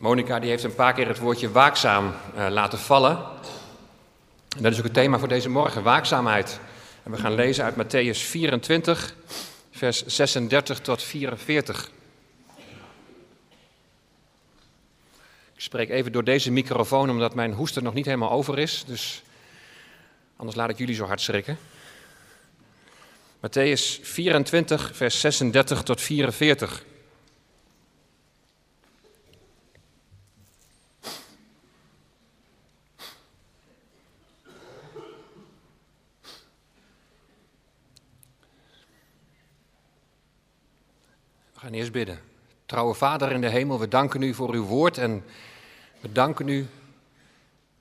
[0.00, 3.16] Monica die heeft een paar keer het woordje waakzaam uh, laten vallen.
[4.56, 6.60] En dat is ook het thema voor deze morgen, waakzaamheid.
[7.02, 9.14] En we gaan lezen uit Matthäus 24,
[9.70, 11.90] vers 36 tot 44.
[15.54, 18.84] Ik spreek even door deze microfoon omdat mijn hoester nog niet helemaal over is.
[18.86, 19.22] Dus
[20.36, 21.58] anders laat ik jullie zo hard schrikken.
[23.36, 26.84] Matthäus 24, vers 36 tot 44.
[41.60, 42.20] We gaan eerst bidden.
[42.66, 45.24] Trouwe Vader in de hemel, we danken u voor uw woord en
[46.00, 46.66] we danken u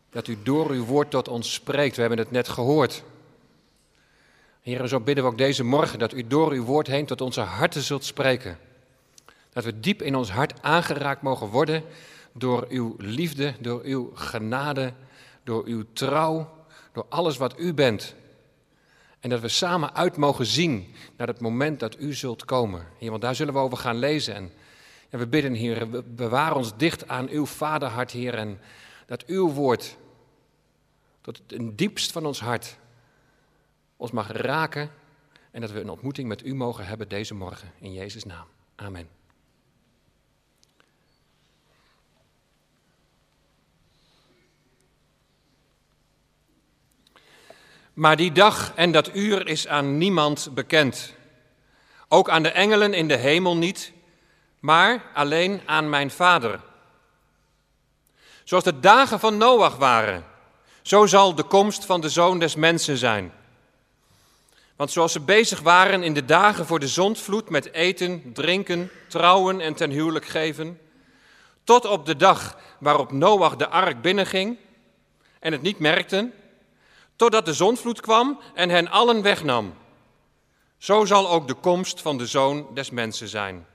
[0.09, 1.95] dat u door uw woord tot ons spreekt.
[1.95, 3.03] We hebben het net gehoord.
[4.61, 7.41] Heer, zo bidden we ook deze morgen dat u door uw woord heen tot onze
[7.41, 8.57] harten zult spreken.
[9.53, 11.83] Dat we diep in ons hart aangeraakt mogen worden
[12.31, 14.93] door uw liefde, door uw genade,
[15.43, 18.15] door uw trouw, door alles wat u bent.
[19.19, 22.87] En dat we samen uit mogen zien naar het moment dat u zult komen.
[22.97, 24.35] Heer, want daar zullen we over gaan lezen.
[24.35, 24.51] En,
[25.09, 28.33] we bidden, Heer, bewaar ons dicht aan uw vaderhart, Heer.
[28.33, 28.59] En
[29.05, 29.97] dat uw woord
[31.21, 32.77] tot het diepst van ons hart
[33.97, 34.91] ons mag raken.
[35.51, 37.71] En dat we een ontmoeting met u mogen hebben deze morgen.
[37.79, 38.45] In Jezus' naam.
[38.75, 39.18] Amen.
[47.99, 51.13] Maar die dag en dat uur is aan niemand bekend.
[52.07, 53.91] Ook aan de engelen in de hemel niet,
[54.59, 56.59] maar alleen aan mijn Vader.
[58.43, 60.25] Zoals de dagen van Noach waren,
[60.81, 63.33] zo zal de komst van de zoon des mensen zijn.
[64.75, 69.61] Want zoals ze bezig waren in de dagen voor de zondvloed met eten, drinken, trouwen
[69.61, 70.79] en ten huwelijk geven,
[71.63, 74.57] tot op de dag waarop Noach de ark binnenging
[75.39, 76.33] en het niet merkten,
[77.19, 79.73] totdat de zondvloed kwam en hen allen wegnam.
[80.77, 83.65] Zo zal ook de komst van de zoon des mensen zijn.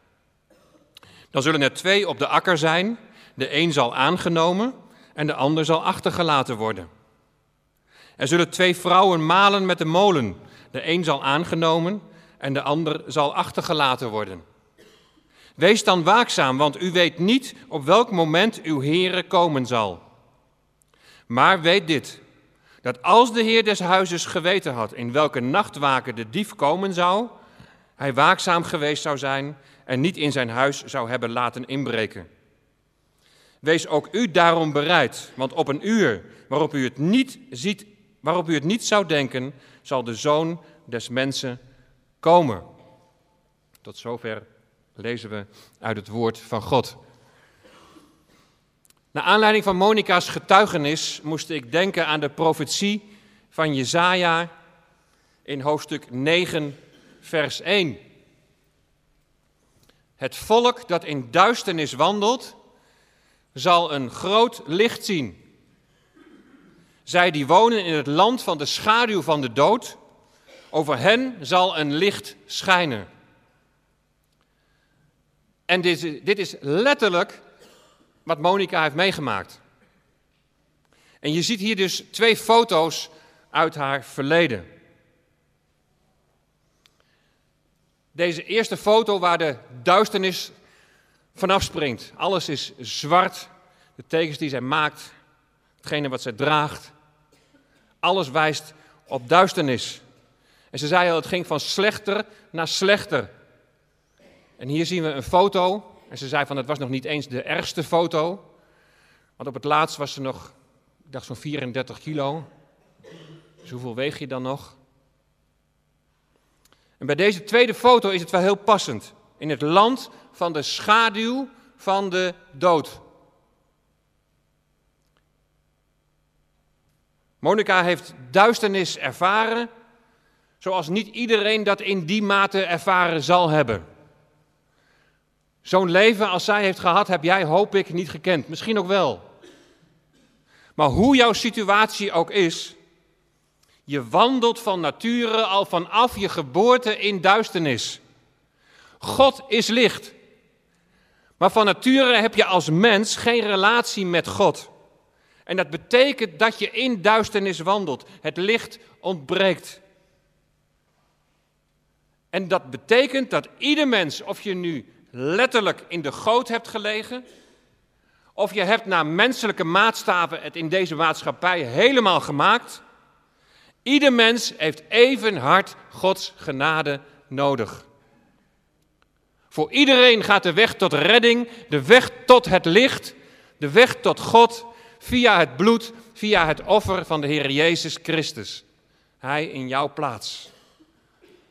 [1.30, 2.98] Dan zullen er twee op de akker zijn,
[3.34, 4.74] de een zal aangenomen
[5.14, 6.88] en de ander zal achtergelaten worden.
[8.16, 10.36] Er zullen twee vrouwen malen met de molen,
[10.70, 12.02] de een zal aangenomen
[12.38, 14.44] en de ander zal achtergelaten worden.
[15.54, 20.02] Wees dan waakzaam, want u weet niet op welk moment uw Heere komen zal.
[21.26, 22.22] Maar weet dit,
[22.84, 27.28] dat als de Heer des huizes geweten had in welke nachtwaken de dief komen zou,
[27.94, 32.28] hij waakzaam geweest zou zijn en niet in zijn huis zou hebben laten inbreken.
[33.60, 37.86] Wees ook u daarom bereid, want op een uur waarop u het niet ziet,
[38.20, 41.60] waarop u het niet zou denken, zal de zoon des mensen
[42.20, 42.62] komen.
[43.80, 44.46] Tot zover
[44.94, 45.46] lezen we
[45.78, 46.96] uit het woord van God.
[49.14, 53.16] Naar aanleiding van Monica's getuigenis moest ik denken aan de profetie
[53.50, 54.50] van Jezaja
[55.42, 56.78] in hoofdstuk 9,
[57.20, 57.98] vers 1.
[60.16, 62.56] Het volk dat in duisternis wandelt,
[63.52, 65.54] zal een groot licht zien.
[67.02, 69.96] Zij die wonen in het land van de schaduw van de dood,
[70.70, 73.08] over hen zal een licht schijnen.
[75.64, 77.42] En dit, dit is letterlijk
[78.24, 79.60] wat Monica heeft meegemaakt.
[81.20, 83.10] En je ziet hier dus twee foto's
[83.50, 84.66] uit haar verleden.
[88.12, 90.50] Deze eerste foto waar de duisternis
[91.34, 92.12] vanaf springt.
[92.16, 93.48] Alles is zwart.
[93.94, 95.12] De tekens die zij maakt,
[95.76, 96.92] hetgene wat zij draagt.
[98.00, 98.74] Alles wijst
[99.06, 100.00] op duisternis.
[100.70, 103.30] En ze zei al, het ging van slechter naar slechter.
[104.56, 107.28] En hier zien we een foto en ze zei van het was nog niet eens
[107.28, 108.54] de ergste foto.
[109.36, 110.54] Want op het laatst was ze nog,
[111.04, 112.48] ik dacht zo'n 34 kilo.
[113.60, 114.76] Dus hoeveel weeg je dan nog?
[116.98, 119.14] En bij deze tweede foto is het wel heel passend.
[119.38, 123.00] In het land van de schaduw van de dood.
[127.38, 129.68] Monica heeft duisternis ervaren,
[130.58, 133.93] zoals niet iedereen dat in die mate ervaren zal hebben.
[135.64, 138.48] Zo'n leven als zij heeft gehad, heb jij, hoop ik, niet gekend.
[138.48, 139.22] Misschien ook wel.
[140.74, 142.74] Maar hoe jouw situatie ook is,
[143.84, 148.00] je wandelt van nature al vanaf je geboorte in duisternis.
[148.98, 150.12] God is licht.
[151.36, 154.70] Maar van nature heb je als mens geen relatie met God.
[155.44, 158.06] En dat betekent dat je in duisternis wandelt.
[158.20, 159.80] Het licht ontbreekt.
[162.30, 167.24] En dat betekent dat ieder mens, of je nu letterlijk in de goot hebt gelegen,
[168.36, 172.82] Of je hebt naar menselijke maatstaven het in deze maatschappij helemaal gemaakt.
[173.82, 177.84] Ieder mens heeft even hard Gods genade nodig.
[179.48, 183.14] Voor iedereen gaat de weg tot redding, de weg tot het licht,
[183.56, 184.66] de weg tot God
[184.98, 188.64] via het bloed, via het offer van de Heer Jezus Christus.
[189.18, 190.50] Hij in jouw plaats.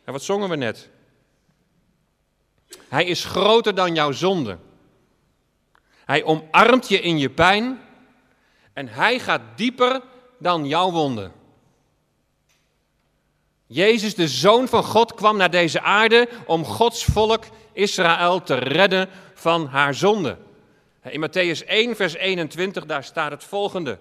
[0.03, 0.89] En wat zongen we net?
[2.89, 4.57] Hij is groter dan jouw zonde.
[6.05, 7.81] Hij omarmt je in je pijn
[8.73, 10.01] en hij gaat dieper
[10.39, 11.31] dan jouw wonden.
[13.67, 17.43] Jezus, de Zoon van God, kwam naar deze aarde om Gods volk
[17.73, 20.37] Israël te redden van haar zonde.
[21.03, 23.99] In Matthäus 1, vers 21, daar staat het volgende.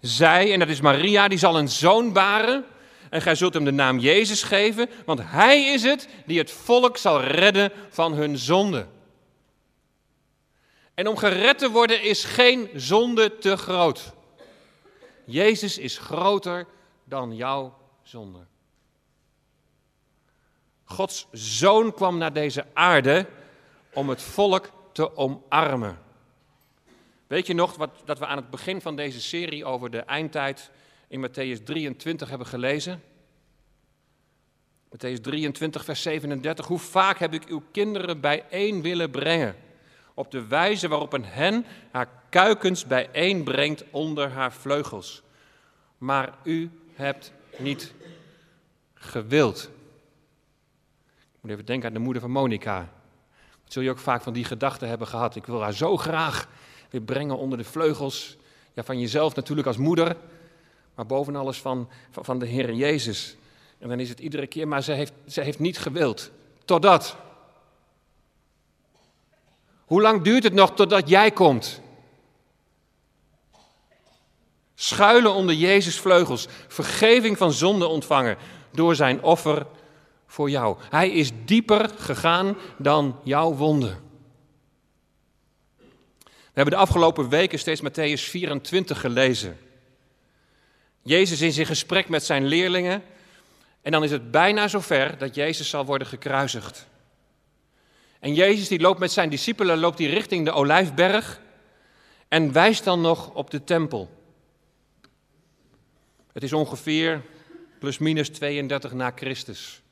[0.00, 2.64] Zij, en dat is Maria, die zal een zoon baren.
[3.10, 6.96] En gij zult hem de naam Jezus geven, want hij is het die het volk
[6.96, 8.86] zal redden van hun zonde.
[10.94, 14.12] En om gered te worden is geen zonde te groot.
[15.24, 16.66] Jezus is groter
[17.04, 18.38] dan jouw zonde.
[20.84, 23.26] Gods zoon kwam naar deze aarde
[23.92, 25.98] om het volk te omarmen.
[27.26, 30.70] Weet je nog wat, dat we aan het begin van deze serie over de eindtijd
[31.10, 33.02] in Matthäus 23 hebben gelezen?
[34.88, 36.66] Matthäus 23, vers 37.
[36.66, 39.56] Hoe vaak heb ik uw kinderen bijeen willen brengen?
[40.14, 45.22] Op de wijze waarop een hen haar kuikens bijeenbrengt onder haar vleugels.
[45.98, 47.94] Maar u hebt niet
[48.94, 49.70] gewild.
[51.32, 52.92] Ik moet even denken aan de moeder van Monica.
[53.64, 55.36] zul je ook vaak van die gedachten hebben gehad.
[55.36, 56.48] Ik wil haar zo graag
[56.90, 58.36] weer brengen onder de vleugels.
[58.72, 60.16] Ja, van jezelf natuurlijk als moeder,
[61.00, 63.36] maar boven alles van, van, de Heer Jezus.
[63.78, 66.30] En dan is het iedere keer, maar ze heeft, ze heeft niet gewild.
[66.64, 67.16] Totdat.
[69.84, 71.80] Hoe lang duurt het nog totdat jij komt?
[74.74, 78.36] Schuilen onder Jezus' vleugels, vergeving van zonde ontvangen
[78.72, 79.66] door zijn offer
[80.26, 80.76] voor jou.
[80.90, 84.00] Hij is dieper gegaan dan jouw wonden.
[86.24, 89.58] We hebben de afgelopen weken steeds Matthäus 24 gelezen.
[91.02, 93.02] Jezus is in gesprek met zijn leerlingen
[93.82, 96.86] en dan is het bijna zover dat Jezus zal worden gekruisigd.
[98.18, 101.40] En Jezus die loopt met zijn discipelen loopt die richting de Olijfberg
[102.28, 104.10] en wijst dan nog op de tempel.
[106.32, 107.22] Het is ongeveer
[107.78, 109.82] plus minus 32 na Christus.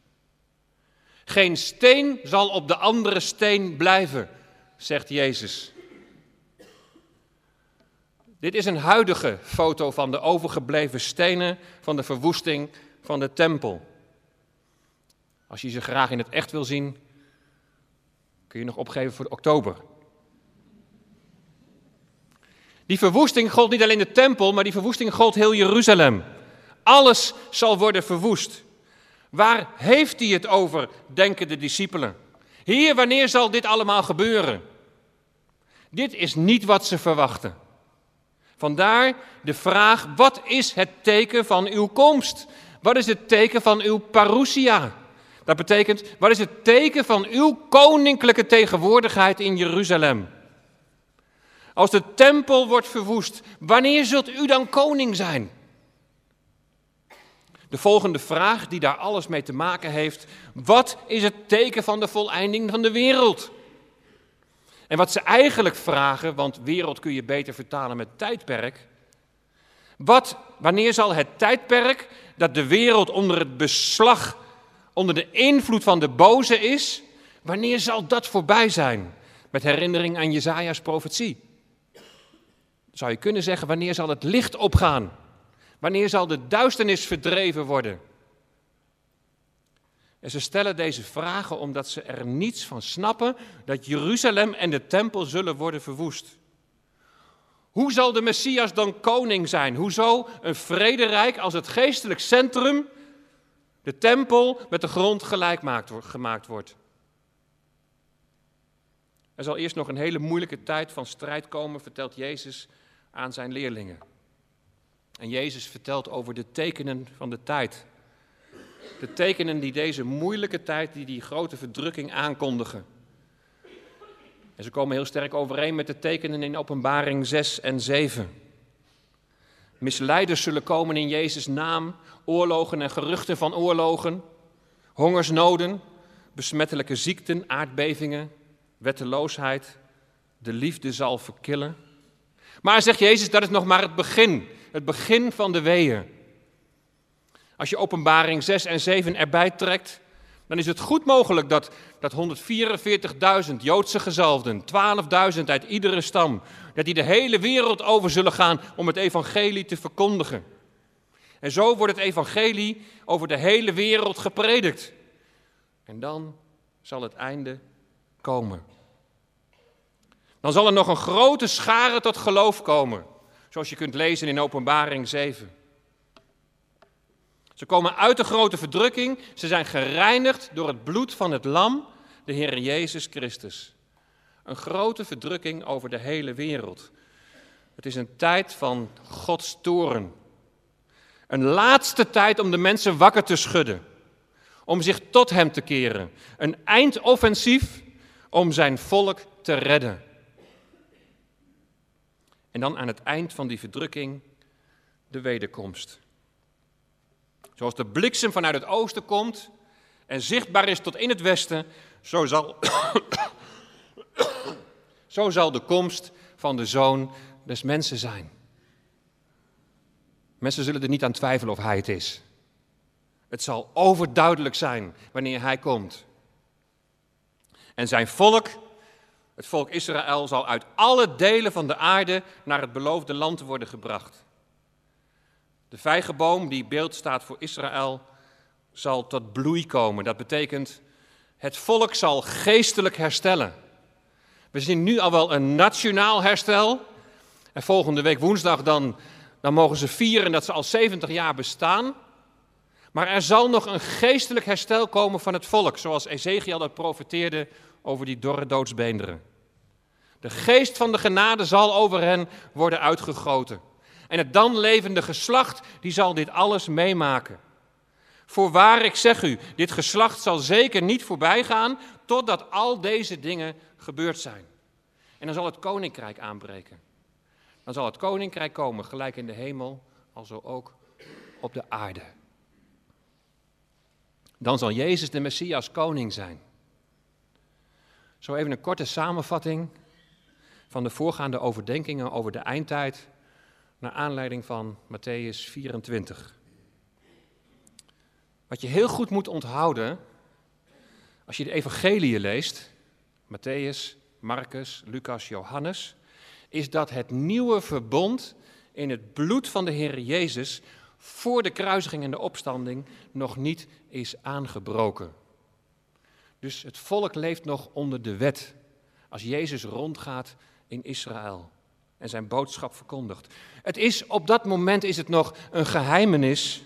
[1.24, 4.28] Geen steen zal op de andere steen blijven,
[4.76, 5.72] zegt Jezus.
[8.40, 12.68] Dit is een huidige foto van de overgebleven stenen van de verwoesting
[13.02, 13.86] van de tempel.
[15.46, 16.96] Als je ze graag in het echt wil zien,
[18.46, 19.76] kun je nog opgeven voor oktober.
[22.86, 26.24] Die verwoesting gold niet alleen de tempel, maar die verwoesting gold heel Jeruzalem.
[26.82, 28.64] Alles zal worden verwoest.
[29.30, 32.16] Waar heeft hij het over, denken de discipelen?
[32.64, 34.62] Heer, wanneer zal dit allemaal gebeuren?
[35.90, 37.66] Dit is niet wat ze verwachten.
[38.58, 42.46] Vandaar de vraag: wat is het teken van uw komst?
[42.82, 44.94] Wat is het teken van uw parousia?
[45.44, 50.28] Dat betekent, wat is het teken van uw koninklijke tegenwoordigheid in Jeruzalem?
[51.74, 55.50] Als de tempel wordt verwoest, wanneer zult u dan koning zijn?
[57.68, 62.00] De volgende vraag die daar alles mee te maken heeft, wat is het teken van
[62.00, 63.50] de voleinding van de wereld?
[64.88, 68.86] En wat ze eigenlijk vragen, want wereld kun je beter vertalen met tijdperk.
[69.96, 74.36] Wat, wanneer zal het tijdperk dat de wereld onder het beslag,
[74.92, 77.02] onder de invloed van de boze is,
[77.42, 79.14] wanneer zal dat voorbij zijn?
[79.50, 81.40] Met herinnering aan Jezaja's profetie.
[82.92, 85.12] Zou je kunnen zeggen, wanneer zal het licht opgaan?
[85.78, 88.00] Wanneer zal de duisternis verdreven worden?
[90.20, 94.86] En ze stellen deze vragen omdat ze er niets van snappen dat Jeruzalem en de
[94.86, 96.38] tempel zullen worden verwoest.
[97.70, 99.76] Hoe zal de Messias dan koning zijn?
[99.76, 102.88] Hoezo een vrederijk als het geestelijk centrum,
[103.82, 106.76] de tempel, met de grond gelijk gemaakt wordt?
[109.34, 112.68] Er zal eerst nog een hele moeilijke tijd van strijd komen, vertelt Jezus
[113.10, 113.98] aan zijn leerlingen.
[115.20, 117.86] En Jezus vertelt over de tekenen van de tijd.
[119.00, 122.84] De tekenen die deze moeilijke tijd, die die grote verdrukking aankondigen.
[124.56, 128.30] En ze komen heel sterk overeen met de tekenen in Openbaring 6 en 7.
[129.78, 134.22] Misleiders zullen komen in Jezus' naam, oorlogen en geruchten van oorlogen,
[134.92, 135.80] hongersnoden,
[136.32, 138.32] besmettelijke ziekten, aardbevingen,
[138.78, 139.76] wetteloosheid,
[140.38, 141.76] de liefde zal verkillen.
[142.62, 146.17] Maar zegt Jezus, dat is nog maar het begin, het begin van de weeën.
[147.58, 150.00] Als je openbaring 6 en 7 erbij trekt,
[150.46, 152.14] dan is het goed mogelijk dat, dat
[153.50, 154.64] 144.000 Joodse gezalfden,
[155.36, 156.42] 12.000 uit iedere stam,
[156.74, 160.44] dat die de hele wereld over zullen gaan om het evangelie te verkondigen.
[161.40, 164.92] En zo wordt het evangelie over de hele wereld gepredikt.
[165.84, 166.36] En dan
[166.82, 167.58] zal het einde
[168.20, 168.62] komen.
[170.40, 173.04] Dan zal er nog een grote schare tot geloof komen,
[173.48, 175.57] zoals je kunt lezen in Openbaring 7.
[177.58, 179.18] Ze komen uit de grote verdrukking.
[179.34, 181.86] Ze zijn gereinigd door het bloed van het lam,
[182.24, 183.74] de Heer Jezus Christus.
[184.44, 186.90] Een grote verdrukking over de hele wereld.
[187.74, 190.12] Het is een tijd van Gods toren.
[191.26, 193.84] Een laatste tijd om de mensen wakker te schudden.
[194.64, 196.10] Om zich tot Hem te keren.
[196.36, 197.82] Een eindoffensief
[198.30, 200.02] om zijn volk te redden.
[202.50, 204.20] En dan aan het eind van die verdrukking
[205.08, 206.00] de wederkomst.
[207.58, 209.50] Zoals de bliksem vanuit het oosten komt
[210.06, 211.66] en zichtbaar is tot in het westen,
[212.00, 212.56] zo zal,
[215.06, 217.10] zo zal de komst van de zoon
[217.44, 218.30] des mensen zijn.
[220.38, 222.22] Mensen zullen er niet aan twijfelen of hij het is.
[223.28, 226.04] Het zal overduidelijk zijn wanneer hij komt.
[227.74, 228.48] En zijn volk,
[229.34, 233.68] het volk Israël, zal uit alle delen van de aarde naar het beloofde land worden
[233.68, 234.26] gebracht.
[235.68, 238.00] De vijgenboom, die beeld staat voor Israël,
[238.72, 240.04] zal tot bloei komen.
[240.04, 240.80] Dat betekent,
[241.36, 243.54] het volk zal geestelijk herstellen.
[244.50, 246.80] We zien nu al wel een nationaal herstel.
[247.52, 248.96] En volgende week woensdag dan,
[249.40, 251.94] dan mogen ze vieren dat ze al 70 jaar bestaan.
[252.92, 257.48] Maar er zal nog een geestelijk herstel komen van het volk, zoals Ezekiel dat profeteerde
[257.82, 259.22] over die dorre doodsbeenderen.
[260.20, 263.60] De geest van de genade zal over hen worden uitgegoten.
[264.08, 267.40] En het dan levende geslacht, die zal dit alles meemaken.
[268.26, 273.54] Voorwaar, ik zeg u, dit geslacht zal zeker niet voorbij gaan totdat al deze dingen
[273.76, 274.44] gebeurd zijn.
[275.18, 276.80] En dan zal het koninkrijk aanbreken.
[277.64, 280.74] Dan zal het koninkrijk komen, gelijk in de hemel, alzo ook
[281.40, 282.02] op de aarde.
[284.38, 286.40] Dan zal Jezus de Messias koning zijn.
[288.18, 289.68] Zo even een korte samenvatting
[290.68, 293.08] van de voorgaande overdenkingen over de eindtijd
[293.78, 296.36] naar aanleiding van Matthäus 24.
[298.46, 299.98] Wat je heel goed moet onthouden
[301.24, 302.72] als je de evangelie leest,
[303.24, 305.96] Matthäus, Marcus, Lucas, Johannes,
[306.48, 308.34] is dat het nieuwe verbond
[308.72, 310.60] in het bloed van de Heer Jezus
[310.96, 315.14] voor de kruisiging en de opstanding nog niet is aangebroken.
[316.38, 318.54] Dus het volk leeft nog onder de wet
[319.08, 321.50] als Jezus rondgaat in Israël
[321.98, 323.34] en zijn boodschap verkondigt.
[323.62, 326.62] Het is, op dat moment is het nog een geheimenis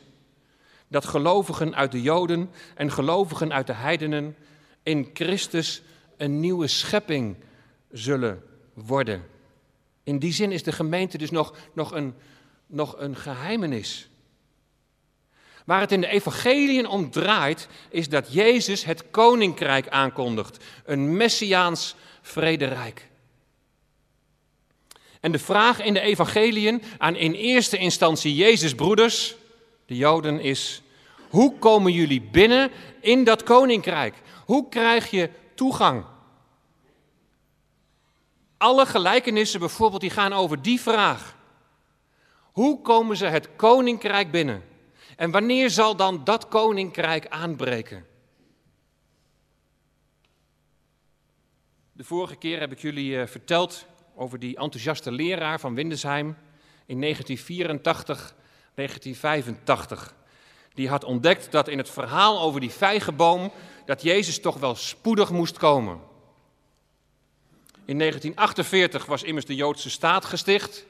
[0.88, 4.36] dat gelovigen uit de Joden en gelovigen uit de heidenen
[4.82, 5.82] in Christus
[6.16, 7.36] een nieuwe schepping
[7.90, 8.42] zullen
[8.74, 9.24] worden.
[10.02, 12.14] In die zin is de gemeente dus nog, nog, een,
[12.66, 14.08] nog een geheimenis.
[15.64, 20.64] Waar het in de evangeliën om draait, is dat Jezus het koninkrijk aankondigt.
[20.84, 23.10] Een messiaans vrederijk.
[25.22, 29.34] En de vraag in de evangeliën aan in eerste instantie Jezus' broeders,
[29.86, 30.82] de Joden, is:
[31.30, 34.14] hoe komen jullie binnen in dat koninkrijk?
[34.44, 36.04] Hoe krijg je toegang?
[38.56, 41.36] Alle gelijkenissen bijvoorbeeld die gaan over die vraag.
[42.52, 44.64] Hoe komen ze het koninkrijk binnen?
[45.16, 48.06] En wanneer zal dan dat koninkrijk aanbreken?
[51.92, 56.36] De vorige keer heb ik jullie eh, verteld over die enthousiaste leraar van Windesheim
[56.86, 58.34] in 1984,
[58.74, 60.14] 1985.
[60.74, 63.52] Die had ontdekt dat in het verhaal over die vijgenboom,
[63.86, 66.00] dat Jezus toch wel spoedig moest komen.
[67.84, 70.84] In 1948 was immers de Joodse staat gesticht.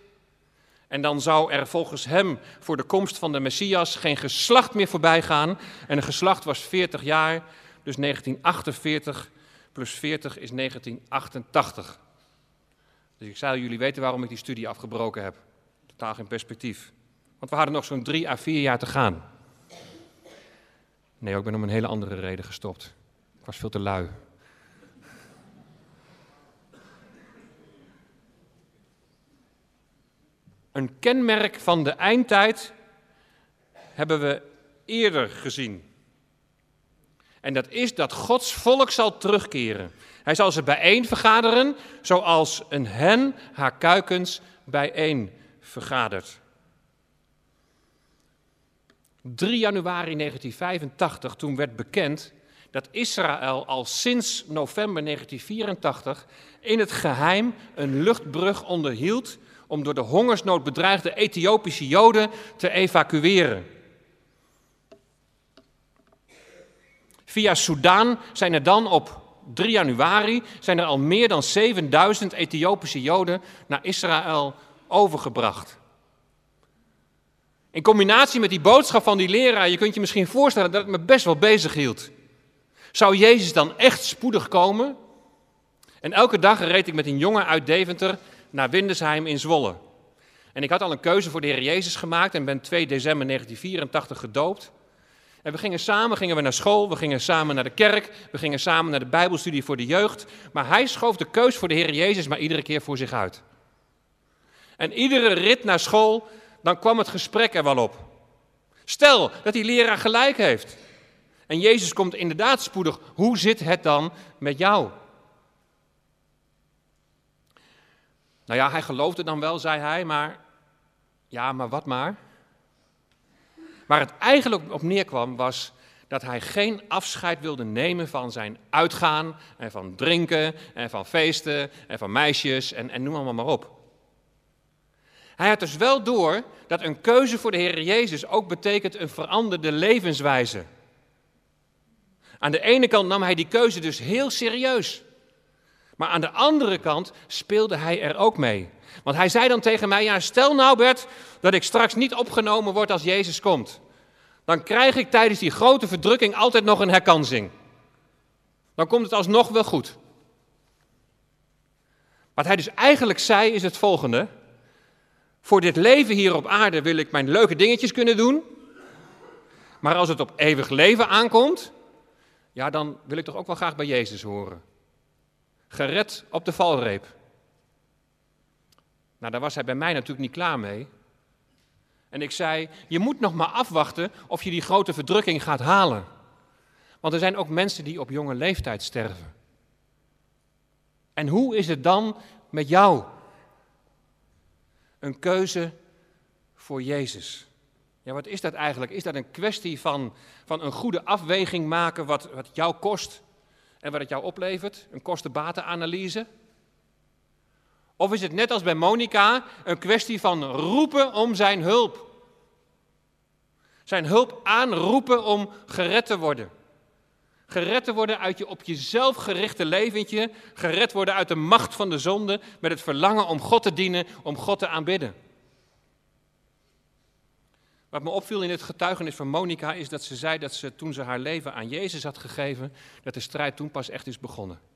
[0.88, 4.88] En dan zou er volgens hem voor de komst van de Messias geen geslacht meer
[4.88, 5.58] voorbij gaan.
[5.88, 7.44] En een geslacht was 40 jaar,
[7.82, 9.30] dus 1948
[9.72, 12.00] plus 40 is 1988.
[13.22, 15.36] Dus ik zou jullie weten waarom ik die studie afgebroken heb.
[15.86, 16.92] Totaal geen perspectief.
[17.38, 19.24] Want we hadden nog zo'n drie à vier jaar te gaan.
[21.18, 22.94] Nee, ik ben om een hele andere reden gestopt.
[23.40, 24.08] Ik was veel te lui.
[30.72, 32.72] Een kenmerk van de eindtijd
[33.72, 34.42] hebben we
[34.84, 35.91] eerder gezien.
[37.42, 39.90] En dat is dat Gods volk zal terugkeren.
[40.22, 45.30] Hij zal ze bijeen vergaderen, zoals een hen haar kuikens bijeen
[45.60, 46.40] vergadert.
[49.22, 52.32] 3 januari 1985, toen werd bekend
[52.70, 56.26] dat Israël al sinds november 1984
[56.60, 63.66] in het geheim een luchtbrug onderhield om door de hongersnood bedreigde Ethiopische Joden te evacueren.
[67.32, 69.20] Via Soudaan zijn er dan op
[69.54, 74.54] 3 januari zijn er al meer dan 7000 Ethiopische Joden naar Israël
[74.88, 75.78] overgebracht.
[77.70, 80.90] In combinatie met die boodschap van die leraar, je kunt je misschien voorstellen dat het
[80.90, 82.10] me best wel bezig hield.
[82.90, 84.96] Zou Jezus dan echt spoedig komen?
[86.00, 88.18] En elke dag reed ik met een jongen uit Deventer
[88.50, 89.74] naar Windesheim in Zwolle.
[90.52, 93.26] En ik had al een keuze voor de Heer Jezus gemaakt en ben 2 december
[93.26, 94.72] 1984 gedoopt.
[95.42, 98.38] En we gingen samen gingen we naar school, we gingen samen naar de kerk, we
[98.38, 100.26] gingen samen naar de Bijbelstudie voor de jeugd.
[100.52, 103.42] Maar hij schoof de keus voor de Heer Jezus maar iedere keer voor zich uit.
[104.76, 106.28] En iedere rit naar school,
[106.62, 107.98] dan kwam het gesprek er wel op.
[108.84, 110.76] Stel dat die leraar gelijk heeft.
[111.46, 112.98] En Jezus komt inderdaad spoedig.
[113.14, 114.88] Hoe zit het dan met jou?
[118.44, 120.38] Nou ja, hij geloofde dan wel, zei hij, maar
[121.26, 122.16] ja, maar wat maar?
[123.92, 125.72] Waar het eigenlijk op neerkwam was
[126.08, 131.70] dat hij geen afscheid wilde nemen van zijn uitgaan en van drinken en van feesten
[131.88, 133.70] en van meisjes en, en noem allemaal maar op.
[135.36, 139.08] Hij had dus wel door dat een keuze voor de Heer Jezus ook betekent een
[139.08, 140.64] veranderde levenswijze.
[142.38, 145.02] Aan de ene kant nam hij die keuze dus heel serieus.
[145.96, 148.68] Maar aan de andere kant speelde hij er ook mee.
[149.04, 151.06] Want hij zei dan tegen mij: Ja, stel nou, Bert,
[151.40, 153.81] dat ik straks niet opgenomen word als Jezus komt.
[154.52, 157.50] Dan krijg ik tijdens die grote verdrukking altijd nog een herkansing.
[158.74, 159.96] Dan komt het alsnog wel goed.
[162.34, 164.28] Wat hij dus eigenlijk zei is het volgende.
[165.40, 168.42] Voor dit leven hier op aarde wil ik mijn leuke dingetjes kunnen doen.
[169.80, 171.72] Maar als het op eeuwig leven aankomt,
[172.52, 174.62] ja, dan wil ik toch ook wel graag bij Jezus horen.
[175.68, 177.06] Gered op de valreep.
[179.18, 180.88] Nou, daar was hij bij mij natuurlijk niet klaar mee.
[182.12, 186.04] En ik zei: Je moet nog maar afwachten of je die grote verdrukking gaat halen.
[187.00, 189.34] Want er zijn ook mensen die op jonge leeftijd sterven.
[191.14, 192.16] En hoe is het dan
[192.50, 193.04] met jou?
[194.98, 195.72] Een keuze
[196.54, 197.46] voor Jezus.
[198.02, 198.92] Ja, wat is dat eigenlijk?
[198.92, 203.22] Is dat een kwestie van, van een goede afweging maken wat, wat jou kost
[203.80, 204.86] en wat het jou oplevert?
[204.90, 206.26] Een kosten-batenanalyse?
[208.02, 212.10] Of is het net als bij Monica een kwestie van roepen om zijn hulp?
[213.84, 216.50] Zijn hulp aanroepen om gered te worden.
[217.46, 220.30] Gered te worden uit je op jezelf gerichte leventje.
[220.54, 222.40] Gered worden uit de macht van de zonde.
[222.60, 225.14] Met het verlangen om God te dienen, om God te aanbidden.
[227.88, 230.92] Wat me opviel in het getuigenis van Monica is dat ze zei dat ze toen
[230.92, 234.71] ze haar leven aan Jezus had gegeven, dat de strijd toen pas echt is begonnen.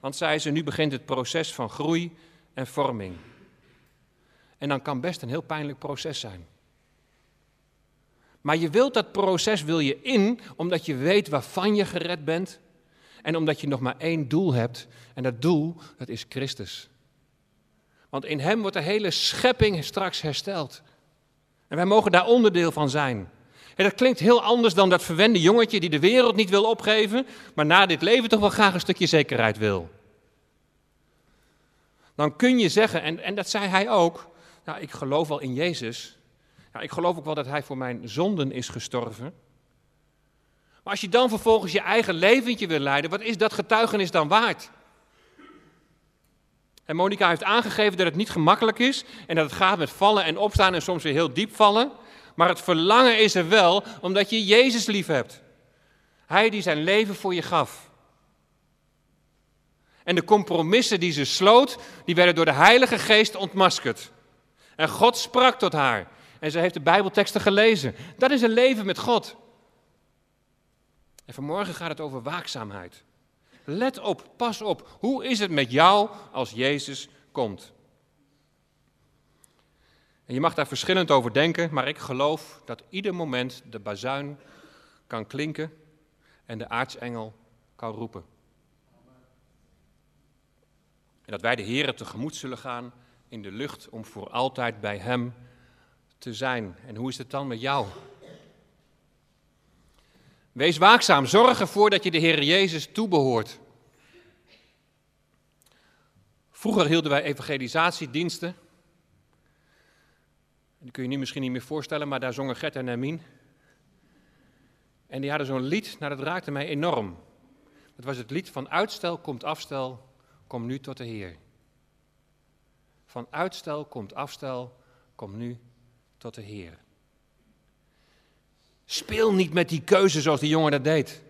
[0.00, 2.16] Want zei ze, nu begint het proces van groei
[2.54, 3.16] en vorming.
[4.58, 6.46] En dan kan best een heel pijnlijk proces zijn.
[8.40, 12.60] Maar je wilt dat proces wil je in, omdat je weet waarvan je gered bent.
[13.22, 14.86] En omdat je nog maar één doel hebt.
[15.14, 16.88] En dat doel, dat is Christus.
[18.08, 20.82] Want in Hem wordt de hele schepping straks hersteld.
[21.68, 23.30] En wij mogen daar onderdeel van zijn.
[23.80, 27.26] En dat klinkt heel anders dan dat verwende jongetje die de wereld niet wil opgeven,
[27.54, 29.90] maar na dit leven toch wel graag een stukje zekerheid wil.
[32.14, 34.30] Dan kun je zeggen, en, en dat zei hij ook,
[34.64, 36.16] nou, ik geloof wel in Jezus.
[36.72, 39.34] Ja, ik geloof ook wel dat hij voor mijn zonden is gestorven.
[40.82, 44.28] Maar als je dan vervolgens je eigen leventje wil leiden, wat is dat getuigenis dan
[44.28, 44.70] waard?
[46.84, 50.24] En Monica heeft aangegeven dat het niet gemakkelijk is en dat het gaat met vallen
[50.24, 51.92] en opstaan en soms weer heel diep vallen.
[52.40, 55.42] Maar het verlangen is er wel omdat je Jezus lief hebt.
[56.26, 57.90] Hij die zijn leven voor je gaf.
[60.04, 64.10] En de compromissen die ze sloot, die werden door de Heilige Geest ontmaskerd.
[64.76, 66.08] En God sprak tot haar.
[66.38, 67.94] En ze heeft de Bijbelteksten gelezen.
[68.18, 69.36] Dat is een leven met God.
[71.24, 73.02] En vanmorgen gaat het over waakzaamheid.
[73.64, 74.96] Let op, pas op.
[74.98, 77.72] Hoe is het met jou als Jezus komt?
[80.30, 84.38] En je mag daar verschillend over denken, maar ik geloof dat ieder moment de bazuin
[85.06, 85.72] kan klinken
[86.46, 87.34] en de aartsengel
[87.76, 88.24] kan roepen.
[91.24, 92.92] En dat wij de Here tegemoet zullen gaan
[93.28, 95.34] in de lucht om voor altijd bij Hem
[96.18, 96.76] te zijn.
[96.86, 97.86] En hoe is het dan met jou?
[100.52, 103.58] Wees waakzaam, zorg ervoor dat je de Heer Jezus toebehoort.
[106.50, 108.54] Vroeger hielden wij evangelisatiediensten.
[110.82, 113.20] Die kun je nu misschien niet meer voorstellen, maar daar zongen Gert en Hermien.
[115.06, 117.18] En die hadden zo'n lied, nou dat raakte mij enorm.
[117.96, 120.08] Dat was het lied van uitstel komt afstel,
[120.46, 121.36] kom nu tot de Heer.
[123.06, 124.76] Van uitstel komt afstel,
[125.14, 125.58] kom nu
[126.16, 126.78] tot de Heer.
[128.84, 131.22] Speel niet met die keuze zoals die jongen dat deed.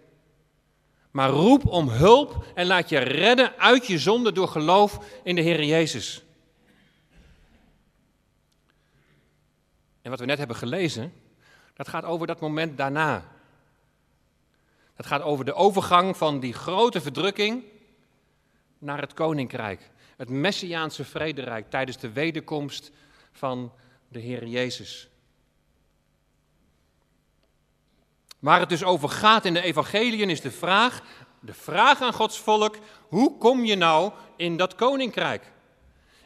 [1.11, 5.41] Maar roep om hulp en laat je redden uit je zonde door geloof in de
[5.41, 6.25] Heer Jezus.
[10.11, 11.13] En wat we net hebben gelezen,
[11.75, 13.25] dat gaat over dat moment daarna.
[14.97, 17.65] Dat gaat over de overgang van die grote verdrukking
[18.79, 19.91] naar het koninkrijk.
[20.17, 22.91] Het messiaanse vrederijk tijdens de wederkomst
[23.33, 23.73] van
[24.09, 25.09] de Heer Jezus.
[28.39, 31.03] Waar het dus over gaat in de evangeliën is de vraag,
[31.41, 32.77] de vraag aan Gods volk,
[33.09, 35.53] hoe kom je nou in dat koninkrijk?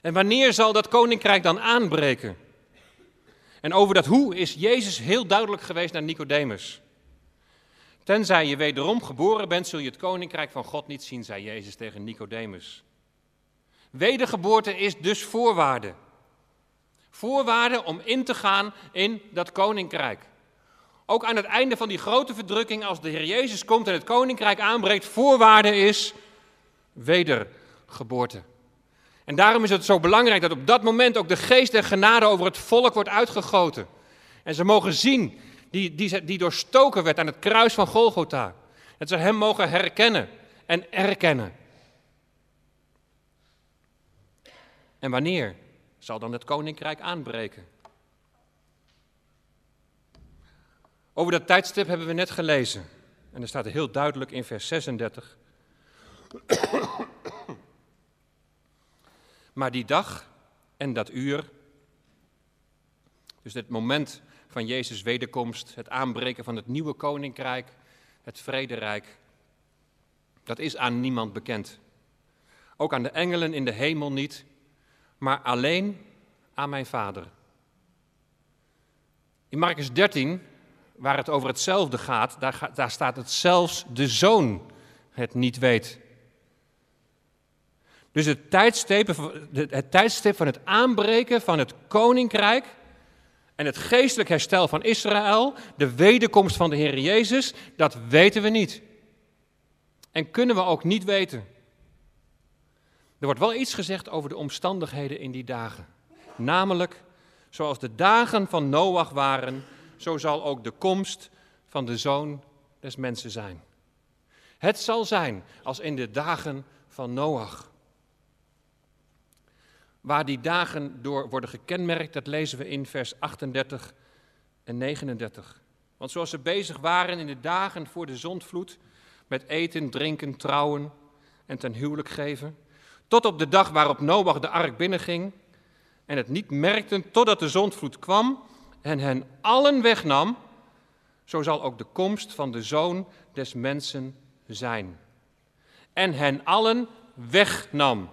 [0.00, 2.43] En wanneer zal dat koninkrijk dan aanbreken?
[3.64, 6.80] En over dat hoe is Jezus heel duidelijk geweest naar Nicodemus.
[8.02, 11.74] Tenzij je wederom geboren bent, zul je het koninkrijk van God niet zien, zei Jezus
[11.74, 12.84] tegen Nicodemus.
[13.90, 15.94] Wedergeboorte is dus voorwaarde.
[17.10, 20.28] Voorwaarde om in te gaan in dat koninkrijk.
[21.06, 24.04] Ook aan het einde van die grote verdrukking, als de Heer Jezus komt en het
[24.04, 26.14] koninkrijk aanbreekt, voorwaarde is
[26.92, 28.42] wedergeboorte.
[29.24, 32.26] En daarom is het zo belangrijk dat op dat moment ook de geest en genade
[32.26, 33.86] over het volk wordt uitgegoten.
[34.42, 38.54] En ze mogen zien die, die, die doorstoken werd aan het kruis van Golgotha.
[38.98, 40.28] Dat ze hem mogen herkennen
[40.66, 41.52] en erkennen.
[44.98, 45.56] En wanneer
[45.98, 47.66] zal dan het koninkrijk aanbreken?
[51.12, 52.88] Over dat tijdstip hebben we net gelezen.
[53.32, 55.36] En er staat heel duidelijk in vers 36.
[59.54, 60.30] Maar die dag
[60.76, 61.50] en dat uur,
[63.42, 67.68] dus het moment van Jezus' wederkomst, het aanbreken van het nieuwe koninkrijk,
[68.22, 69.18] het vrederijk,
[70.42, 71.78] dat is aan niemand bekend.
[72.76, 74.44] Ook aan de engelen in de hemel niet,
[75.18, 76.06] maar alleen
[76.54, 77.26] aan mijn Vader.
[79.48, 80.42] In Marcus 13
[80.96, 84.70] waar het over hetzelfde gaat, daar, daar staat het zelfs de zoon
[85.10, 85.98] het niet weet.
[88.14, 89.16] Dus het tijdstip,
[89.52, 92.64] het tijdstip van het aanbreken van het koninkrijk
[93.54, 98.48] en het geestelijk herstel van Israël, de wederkomst van de Heer Jezus, dat weten we
[98.48, 98.82] niet.
[100.12, 101.38] En kunnen we ook niet weten.
[103.18, 105.86] Er wordt wel iets gezegd over de omstandigheden in die dagen.
[106.36, 107.02] Namelijk,
[107.50, 109.64] zoals de dagen van Noach waren,
[109.96, 111.30] zo zal ook de komst
[111.68, 112.42] van de zoon
[112.80, 113.62] des mensen zijn.
[114.58, 117.72] Het zal zijn als in de dagen van Noach.
[120.04, 123.94] Waar die dagen door worden gekenmerkt, dat lezen we in vers 38
[124.64, 125.60] en 39.
[125.96, 128.78] Want zoals ze bezig waren in de dagen voor de zondvloed,
[129.26, 130.92] met eten, drinken, trouwen
[131.46, 132.56] en ten huwelijk geven,
[133.08, 135.32] tot op de dag waarop Noach de ark binnenging
[136.06, 138.42] en het niet merkten totdat de zondvloed kwam
[138.80, 140.36] en hen allen wegnam,
[141.24, 144.98] zo zal ook de komst van de zoon des mensen zijn.
[145.92, 148.08] En hen allen wegnam.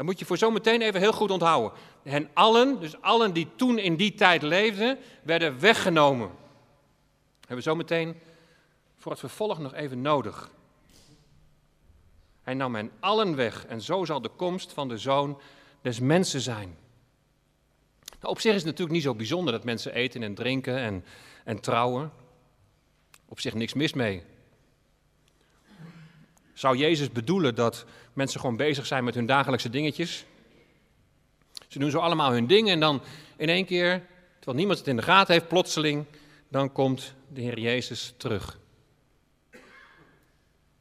[0.00, 1.72] Dat moet je voor zometeen even heel goed onthouden.
[2.02, 6.28] Hen allen, dus allen die toen in die tijd leefden, werden weggenomen.
[6.28, 6.36] Dat
[7.40, 8.16] hebben we zometeen
[8.96, 10.50] voor het vervolg nog even nodig.
[12.42, 15.40] Hij nam hen allen weg en zo zal de komst van de zoon
[15.80, 16.76] des mensen zijn.
[18.20, 21.04] Nou, op zich is het natuurlijk niet zo bijzonder dat mensen eten en drinken en,
[21.44, 22.12] en trouwen.
[23.28, 24.22] Op zich niks mis mee.
[26.60, 30.24] Zou Jezus bedoelen dat mensen gewoon bezig zijn met hun dagelijkse dingetjes?
[31.68, 33.02] Ze doen zo allemaal hun dingen en dan
[33.36, 36.04] in één keer, terwijl niemand het in de gaten heeft, plotseling,
[36.48, 38.58] dan komt de Heer Jezus terug.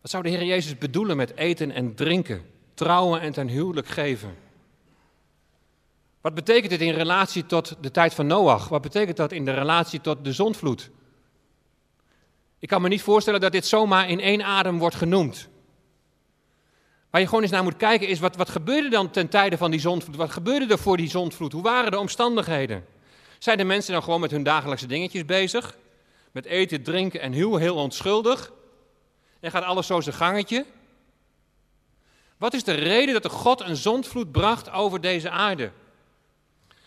[0.01, 4.35] Wat zou de Heer Jezus bedoelen met eten en drinken, trouwen en ten huwelijk geven?
[6.21, 8.67] Wat betekent dit in relatie tot de tijd van Noach?
[8.67, 10.89] Wat betekent dat in de relatie tot de zondvloed?
[12.59, 15.48] Ik kan me niet voorstellen dat dit zomaar in één adem wordt genoemd.
[17.09, 19.71] Waar je gewoon eens naar moet kijken is, wat, wat gebeurde dan ten tijde van
[19.71, 20.15] die zondvloed?
[20.15, 21.51] Wat gebeurde er voor die zondvloed?
[21.51, 22.85] Hoe waren de omstandigheden?
[23.39, 25.77] Zijn de mensen dan gewoon met hun dagelijkse dingetjes bezig?
[26.31, 28.51] Met eten, drinken en huwen, heel onschuldig?
[29.39, 30.65] En gaat alles zo zijn gangetje?
[32.37, 35.71] Wat is de reden dat de God een zondvloed bracht over deze aarde?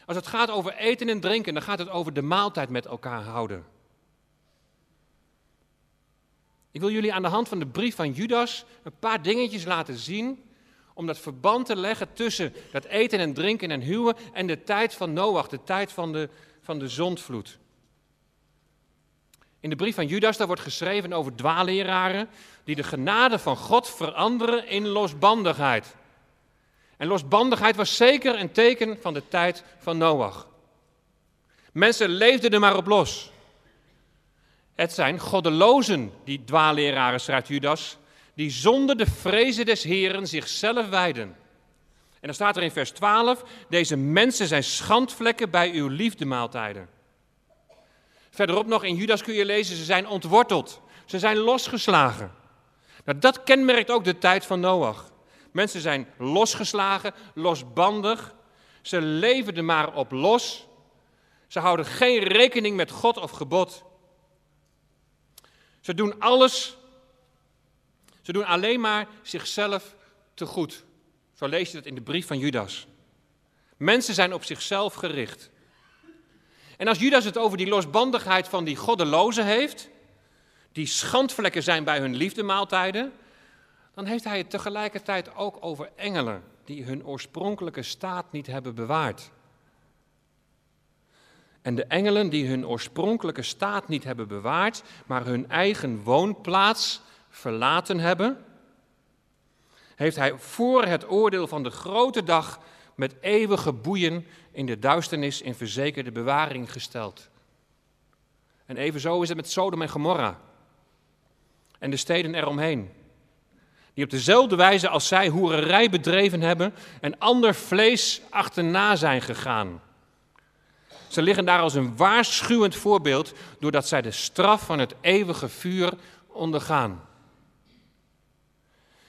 [0.07, 3.23] Als het gaat over eten en drinken, dan gaat het over de maaltijd met elkaar
[3.23, 3.65] houden.
[6.73, 9.97] Ik wil jullie aan de hand van de brief van Judas een paar dingetjes laten
[9.97, 10.43] zien
[10.95, 14.95] om dat verband te leggen tussen dat eten en drinken en huwen en de tijd
[14.95, 16.29] van Noach, de tijd van de,
[16.63, 17.59] van de zondvloed.
[19.61, 22.29] In de brief van Judas daar wordt geschreven over dwaaleraren
[22.65, 25.95] die de genade van God veranderen in losbandigheid.
[26.97, 30.49] En losbandigheid was zeker een teken van de tijd van Noach.
[31.73, 33.32] Mensen leefden er maar op los.
[34.83, 37.97] Het zijn goddelozen, die dwaaleraren, schrijft Judas,
[38.35, 41.37] die zonder de vrezen des Heren zichzelf wijden.
[42.13, 46.89] En dan staat er in vers 12, deze mensen zijn schandvlekken bij uw liefdemaaltijden.
[48.31, 52.33] Verderop nog in Judas kun je lezen, ze zijn ontworteld, ze zijn losgeslagen.
[53.05, 55.13] Nou, dat kenmerkt ook de tijd van Noach.
[55.53, 58.35] Mensen zijn losgeslagen, losbandig.
[58.81, 60.67] Ze leven maar op los.
[61.47, 63.91] Ze houden geen rekening met God of gebod.
[65.83, 66.77] Ze doen alles.
[68.23, 69.95] Ze doen alleen maar zichzelf
[70.35, 70.85] te goed.
[71.35, 72.87] Zo lees je dat in de brief van Judas.
[73.77, 75.51] Mensen zijn op zichzelf gericht.
[76.77, 79.89] En als Judas het over die losbandigheid van die goddelozen heeft,
[80.73, 83.13] die schandvlekken zijn bij hun liefdemaaltijden,
[83.95, 89.31] dan heeft hij het tegelijkertijd ook over engelen die hun oorspronkelijke staat niet hebben bewaard.
[91.63, 97.99] En de engelen die hun oorspronkelijke staat niet hebben bewaard, maar hun eigen woonplaats verlaten
[97.99, 98.45] hebben,
[99.95, 102.61] heeft hij voor het oordeel van de grote dag
[102.95, 107.31] met eeuwige boeien in de duisternis in verzekerde bewaring gesteld.
[108.67, 110.41] En evenzo is het met Sodom en Gomorra
[111.79, 112.91] en de steden eromheen.
[113.95, 119.81] Die op dezelfde wijze als zij hoererij bedreven hebben en ander vlees achterna zijn gegaan.
[121.13, 125.93] Ze liggen daar als een waarschuwend voorbeeld doordat zij de straf van het eeuwige vuur
[126.27, 127.09] ondergaan.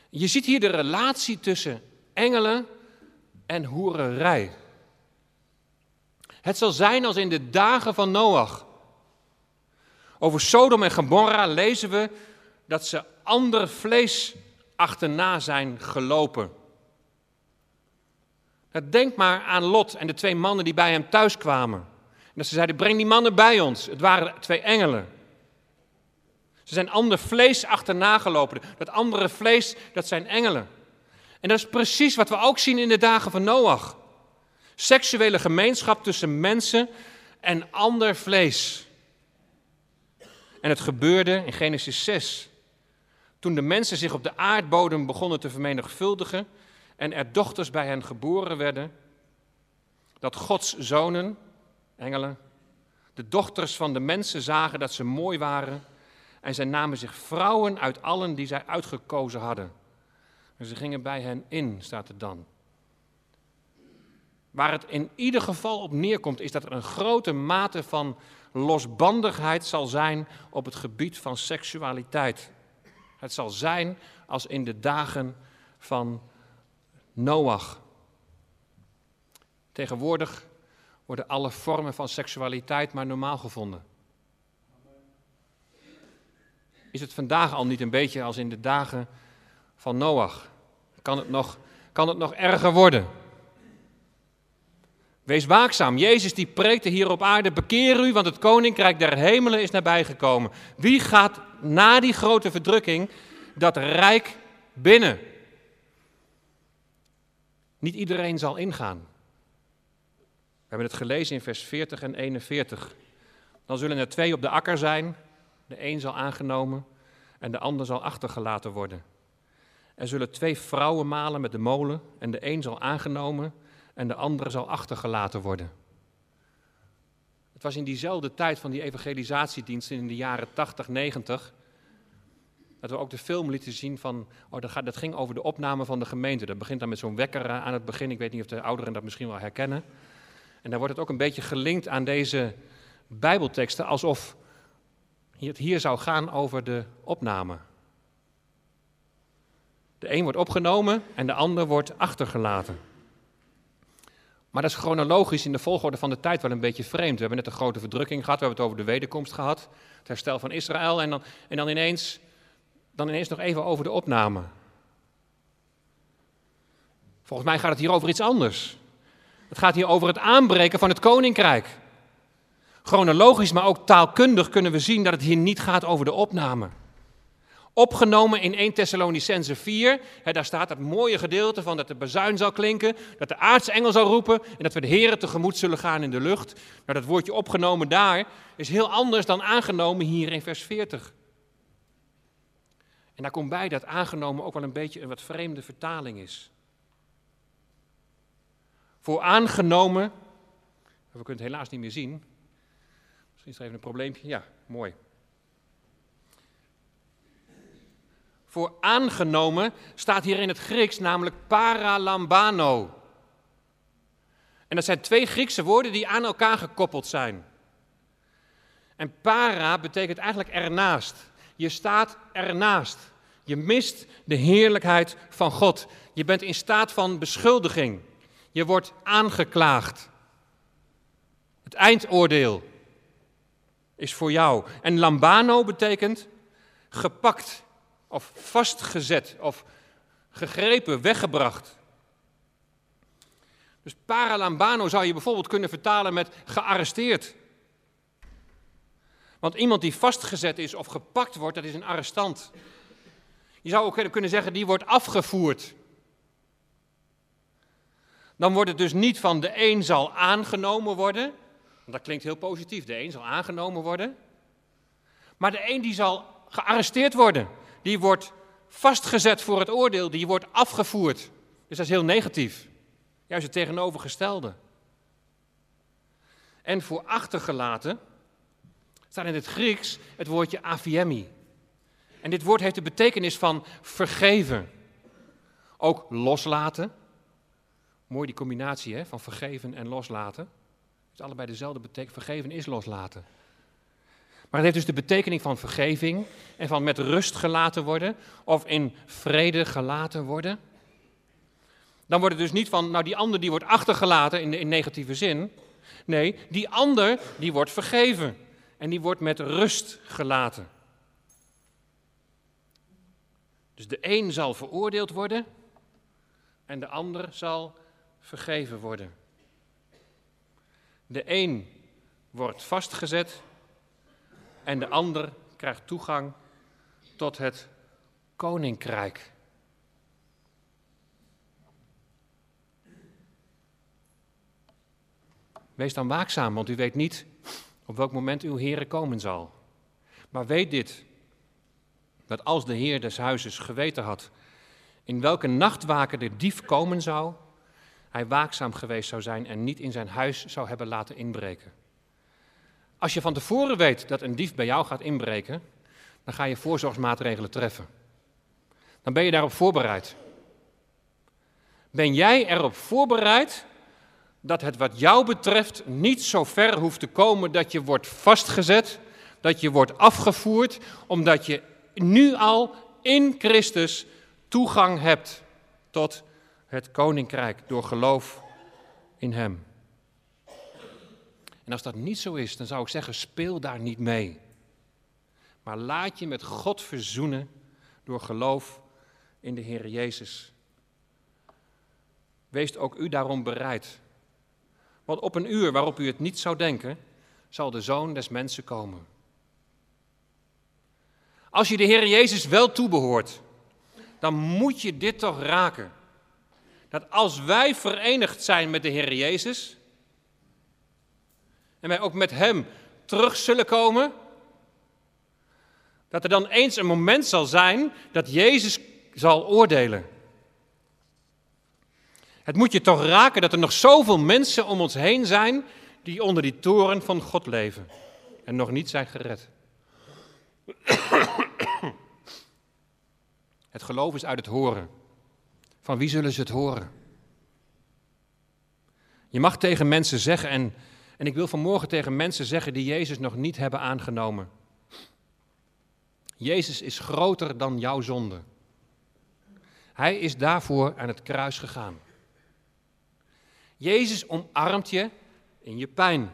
[0.10, 1.82] Je ziet hier de relatie tussen
[2.14, 2.66] engelen
[3.46, 4.56] en hoererij.
[6.42, 8.66] Het zal zijn als in de dagen van Noach.
[10.20, 12.10] Over Sodom en Gomorra lezen we
[12.66, 14.36] dat ze ander vlees
[14.76, 16.52] achterna zijn gelopen.
[18.90, 21.92] Denk maar aan Lot en de twee mannen die bij hem thuis kwamen.
[22.36, 23.86] En ze zeiden, breng die mannen bij ons.
[23.86, 25.08] Het waren twee engelen.
[26.64, 28.62] Ze zijn ander vlees achterna gelopen.
[28.78, 30.68] Dat andere vlees, dat zijn engelen.
[31.40, 33.98] En dat is precies wat we ook zien in de dagen van Noach.
[34.76, 36.90] Seksuele gemeenschap tussen mensen
[37.40, 38.88] en ander vlees.
[40.62, 42.50] En het gebeurde in Genesis 6.
[43.40, 46.48] Toen de mensen zich op de aardbodem begonnen te vermenigvuldigen
[46.96, 48.92] en er dochters bij hen geboren werden,
[50.20, 51.38] dat Gods zonen,
[53.14, 55.84] de dochters van de mensen zagen dat ze mooi waren
[56.42, 59.72] en zij namen zich vrouwen uit allen die zij uitgekozen hadden.
[60.58, 62.46] En ze gingen bij hen in, staat er dan.
[64.52, 68.18] Waar het in ieder geval op neerkomt, is dat er een grote mate van
[68.52, 72.52] losbandigheid zal zijn op het gebied van seksualiteit.
[73.18, 75.36] Het zal zijn als in de dagen
[75.78, 76.22] van
[77.14, 77.82] Noach.
[79.72, 80.46] Tegenwoordig
[81.06, 83.84] worden alle vormen van seksualiteit maar normaal gevonden.
[86.92, 89.08] Is het vandaag al niet een beetje als in de dagen
[89.76, 90.52] van Noach?
[91.02, 91.58] Kan het nog,
[91.92, 93.08] kan het nog erger worden?
[95.24, 95.98] Wees waakzaam.
[95.98, 100.52] Jezus die preekte hier op aarde: bekeer u, want het koninkrijk der hemelen is nabijgekomen.
[100.78, 103.10] Wie gaat na die grote verdrukking
[103.56, 104.38] dat rijk
[104.74, 105.20] binnen?
[107.80, 109.08] Niet iedereen zal ingaan.
[110.74, 112.96] Hebben het gelezen in vers 40 en 41.
[113.66, 115.16] Dan zullen er twee op de akker zijn.
[115.66, 116.86] De een zal aangenomen
[117.40, 119.04] en de ander zal achtergelaten worden.
[119.96, 123.54] Er zullen twee vrouwen malen met de molen en de een zal aangenomen
[123.94, 125.72] en de andere zal achtergelaten worden.
[127.54, 131.54] Het was in diezelfde tijd van die evangelisatiediensten in de jaren 80, 90,
[132.80, 135.86] dat we ook de film lieten zien van, oh, dat, dat ging over de opname
[135.86, 136.46] van de gemeente.
[136.46, 138.62] Dat begint dan met zo'n wekker eh, aan het begin, ik weet niet of de
[138.62, 139.84] ouderen dat misschien wel herkennen.
[140.64, 142.54] En daar wordt het ook een beetje gelinkt aan deze
[143.08, 144.36] bijbelteksten, alsof
[145.38, 147.58] het hier zou gaan over de opname.
[149.98, 152.80] De een wordt opgenomen en de ander wordt achtergelaten.
[154.50, 157.14] Maar dat is chronologisch in de volgorde van de tijd wel een beetje vreemd.
[157.14, 160.08] We hebben net een grote verdrukking gehad, we hebben het over de wederkomst gehad, het
[160.08, 162.20] herstel van Israël en dan, en dan, ineens,
[162.92, 164.42] dan ineens nog even over de opname.
[167.22, 168.78] Volgens mij gaat het hier over iets anders.
[169.54, 171.68] Het gaat hier over het aanbreken van het koninkrijk.
[172.84, 176.70] Chronologisch, maar ook taalkundig kunnen we zien dat het hier niet gaat over de opname.
[177.74, 182.38] Opgenomen in 1 Thessalonicense 4, hè, daar staat dat mooie gedeelte van dat de bazuin
[182.38, 186.04] zal klinken, dat de aartsengel zal roepen en dat we de Heeren tegemoet zullen gaan
[186.04, 186.54] in de lucht.
[186.86, 191.14] Nou, dat woordje opgenomen daar is heel anders dan aangenomen hier in vers 40.
[193.16, 196.53] En daar komt bij dat aangenomen ook wel een beetje een wat vreemde vertaling is.
[199.04, 200.12] Voor aangenomen,
[201.12, 202.24] we kunnen het helaas niet meer zien.
[203.32, 204.28] Misschien is er even een probleempje.
[204.28, 204.94] Ja, mooi.
[208.46, 213.02] Voor aangenomen staat hier in het Grieks namelijk paralambano.
[214.68, 217.46] En dat zijn twee Griekse woorden die aan elkaar gekoppeld zijn.
[218.96, 221.16] En para betekent eigenlijk ernaast.
[221.56, 222.98] Je staat ernaast.
[223.44, 225.88] Je mist de heerlijkheid van God.
[226.14, 228.02] Je bent in staat van beschuldiging.
[228.54, 230.10] Je wordt aangeklaagd.
[231.64, 232.64] Het eindoordeel
[233.96, 234.66] is voor jou.
[234.82, 236.28] En lambano betekent
[236.90, 237.64] gepakt
[238.08, 239.64] of vastgezet of
[240.30, 241.78] gegrepen, weggebracht.
[243.84, 247.36] Dus paralambano zou je bijvoorbeeld kunnen vertalen met gearresteerd.
[249.40, 252.52] Want iemand die vastgezet is of gepakt wordt, dat is een arrestant.
[253.62, 255.74] Je zou ook kunnen zeggen, die wordt afgevoerd.
[258.44, 261.34] Dan wordt het dus niet van de een zal aangenomen worden.
[261.80, 264.16] Want dat klinkt heel positief, de een zal aangenomen worden.
[265.38, 267.48] Maar de een die zal gearresteerd worden.
[267.82, 268.34] Die wordt
[268.68, 271.18] vastgezet voor het oordeel, die wordt afgevoerd.
[271.68, 272.68] Dus dat is heel negatief.
[273.28, 274.54] Juist het tegenovergestelde.
[276.62, 278.00] En voor achtergelaten
[279.10, 281.30] staat in het Grieks het woordje aviemi.
[282.22, 284.70] En dit woord heeft de betekenis van vergeven.
[285.78, 287.02] Ook loslaten.
[288.08, 290.44] Mooi die combinatie hè, van vergeven en loslaten.
[290.44, 292.14] Het is allebei dezelfde betekenis.
[292.14, 293.26] Vergeven is loslaten.
[294.50, 296.26] Maar het heeft dus de betekenis van vergeving
[296.58, 300.60] en van met rust gelaten worden of in vrede gelaten worden.
[302.06, 305.16] Dan wordt het dus niet van, nou die ander die wordt achtergelaten in, in negatieve
[305.16, 305.52] zin.
[306.06, 308.38] Nee, die ander die wordt vergeven
[308.78, 310.68] en die wordt met rust gelaten.
[313.74, 315.46] Dus de een zal veroordeeld worden
[316.66, 317.76] en de ander zal
[318.24, 319.14] vergeven worden.
[321.08, 321.68] De een
[322.32, 323.42] wordt vastgezet
[324.64, 326.34] en de ander krijgt toegang
[327.16, 327.68] tot het
[328.36, 329.32] koninkrijk.
[335.76, 337.26] Wees dan waakzaam, want u weet niet
[337.86, 339.54] op welk moment uw Heer komen zal.
[340.30, 341.06] Maar weet dit,
[342.26, 344.32] dat als de Heer des huizes geweten had
[345.04, 347.34] in welke nachtwaken de dief komen zou,
[348.14, 351.72] hij waakzaam geweest zou zijn en niet in zijn huis zou hebben laten inbreken.
[352.98, 355.62] Als je van tevoren weet dat een dief bij jou gaat inbreken,
[356.24, 357.88] dan ga je voorzorgsmaatregelen treffen.
[359.02, 360.16] Dan ben je daarop voorbereid.
[361.92, 363.66] Ben jij erop voorbereid
[364.42, 369.00] dat het wat jou betreft niet zo ver hoeft te komen dat je wordt vastgezet,
[369.42, 371.62] dat je wordt afgevoerd, omdat je
[371.94, 374.06] nu al in Christus
[374.48, 375.44] toegang hebt
[375.92, 376.24] tot
[376.74, 378.44] het koninkrijk door geloof
[379.18, 379.66] in Hem.
[381.64, 384.40] En als dat niet zo is, dan zou ik zeggen, speel daar niet mee.
[385.64, 387.50] Maar laat je met God verzoenen
[388.04, 388.82] door geloof
[389.40, 390.54] in de Heer Jezus.
[392.50, 394.00] Wees ook u daarom bereid.
[395.06, 396.98] Want op een uur waarop u het niet zou denken,
[397.50, 399.06] zal de Zoon des Mensen komen.
[401.50, 403.42] Als je de Heer Jezus wel toebehoort,
[404.20, 405.92] dan moet je dit toch raken.
[406.94, 409.78] Dat als wij verenigd zijn met de Heer Jezus,
[411.80, 412.66] en wij ook met Hem
[413.06, 414.12] terug zullen komen,
[416.10, 418.80] dat er dan eens een moment zal zijn dat Jezus
[419.14, 420.06] zal oordelen.
[422.44, 425.66] Het moet je toch raken dat er nog zoveel mensen om ons heen zijn
[426.04, 427.88] die onder die toren van God leven
[428.44, 429.50] en nog niet zijn gered.
[433.70, 435.02] Het geloof is uit het horen.
[435.84, 436.92] Van wie zullen ze het horen?
[439.30, 440.74] Je mag tegen mensen zeggen, en,
[441.18, 444.50] en ik wil vanmorgen tegen mensen zeggen die Jezus nog niet hebben aangenomen.
[446.36, 448.42] Jezus is groter dan jouw zonde.
[449.94, 452.00] Hij is daarvoor aan het kruis gegaan.
[453.78, 455.10] Jezus omarmt je
[455.60, 456.32] in je pijn.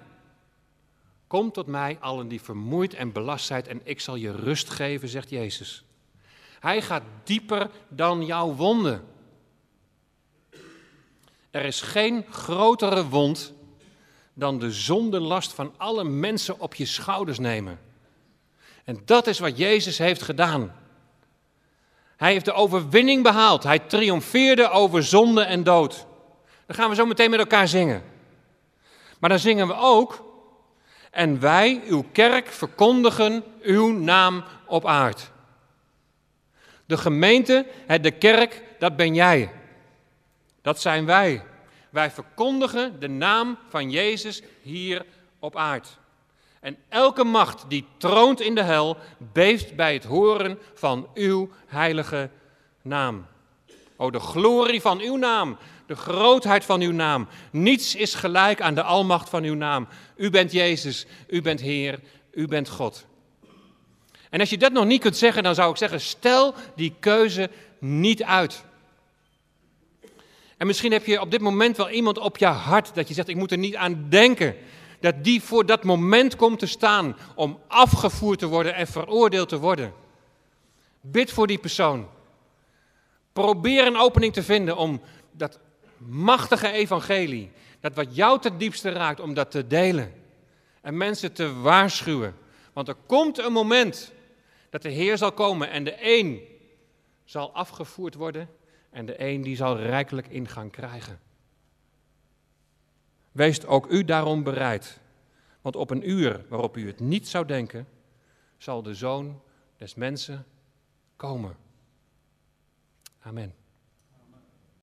[1.27, 5.09] Kom tot mij, allen die vermoeid en belast zijn, en ik zal je rust geven,
[5.09, 5.83] zegt Jezus.
[6.59, 9.17] Hij gaat dieper dan jouw wonden.
[11.51, 13.53] Er is geen grotere wond
[14.33, 17.79] dan de zondelast van alle mensen op je schouders nemen.
[18.83, 20.75] En dat is wat Jezus heeft gedaan.
[22.17, 23.63] Hij heeft de overwinning behaald.
[23.63, 26.05] Hij triomfeerde over zonde en dood.
[26.65, 28.03] Dan gaan we zo meteen met elkaar zingen.
[29.19, 30.27] Maar dan zingen we ook.
[31.11, 35.31] En wij, uw kerk, verkondigen uw naam op aard.
[36.85, 37.65] De gemeente,
[38.01, 39.51] de kerk, dat ben jij.
[40.61, 41.43] Dat zijn wij.
[41.89, 45.05] Wij verkondigen de naam van Jezus hier
[45.39, 45.97] op aard.
[46.59, 52.29] En elke macht die troont in de hel, beeft bij het horen van uw heilige
[52.81, 53.25] naam.
[53.95, 57.27] O, de glorie van uw naam, de grootheid van uw naam.
[57.51, 59.87] Niets is gelijk aan de almacht van uw naam.
[60.15, 61.99] U bent Jezus, u bent Heer,
[62.31, 63.05] u bent God.
[64.29, 67.49] En als je dat nog niet kunt zeggen, dan zou ik zeggen, stel die keuze
[67.79, 68.63] niet uit.
[70.59, 73.27] En misschien heb je op dit moment wel iemand op je hart dat je zegt,
[73.27, 74.55] ik moet er niet aan denken.
[74.99, 79.59] Dat die voor dat moment komt te staan om afgevoerd te worden en veroordeeld te
[79.59, 79.93] worden.
[81.01, 82.07] Bid voor die persoon.
[83.33, 85.01] Probeer een opening te vinden om
[85.31, 85.59] dat
[85.97, 90.13] machtige evangelie, dat wat jou ten diepste raakt, om dat te delen.
[90.81, 92.35] En mensen te waarschuwen.
[92.73, 94.11] Want er komt een moment
[94.69, 96.41] dat de Heer zal komen en de een
[97.23, 98.49] zal afgevoerd worden
[98.89, 101.19] en de een die zal rijkelijk ingang krijgen.
[103.31, 104.99] Wees ook u daarom bereid,
[105.61, 107.87] want op een uur waarop u het niet zou denken,
[108.57, 109.41] zal de zoon
[109.77, 110.45] des mensen
[111.15, 111.55] komen.
[113.19, 113.58] Amen.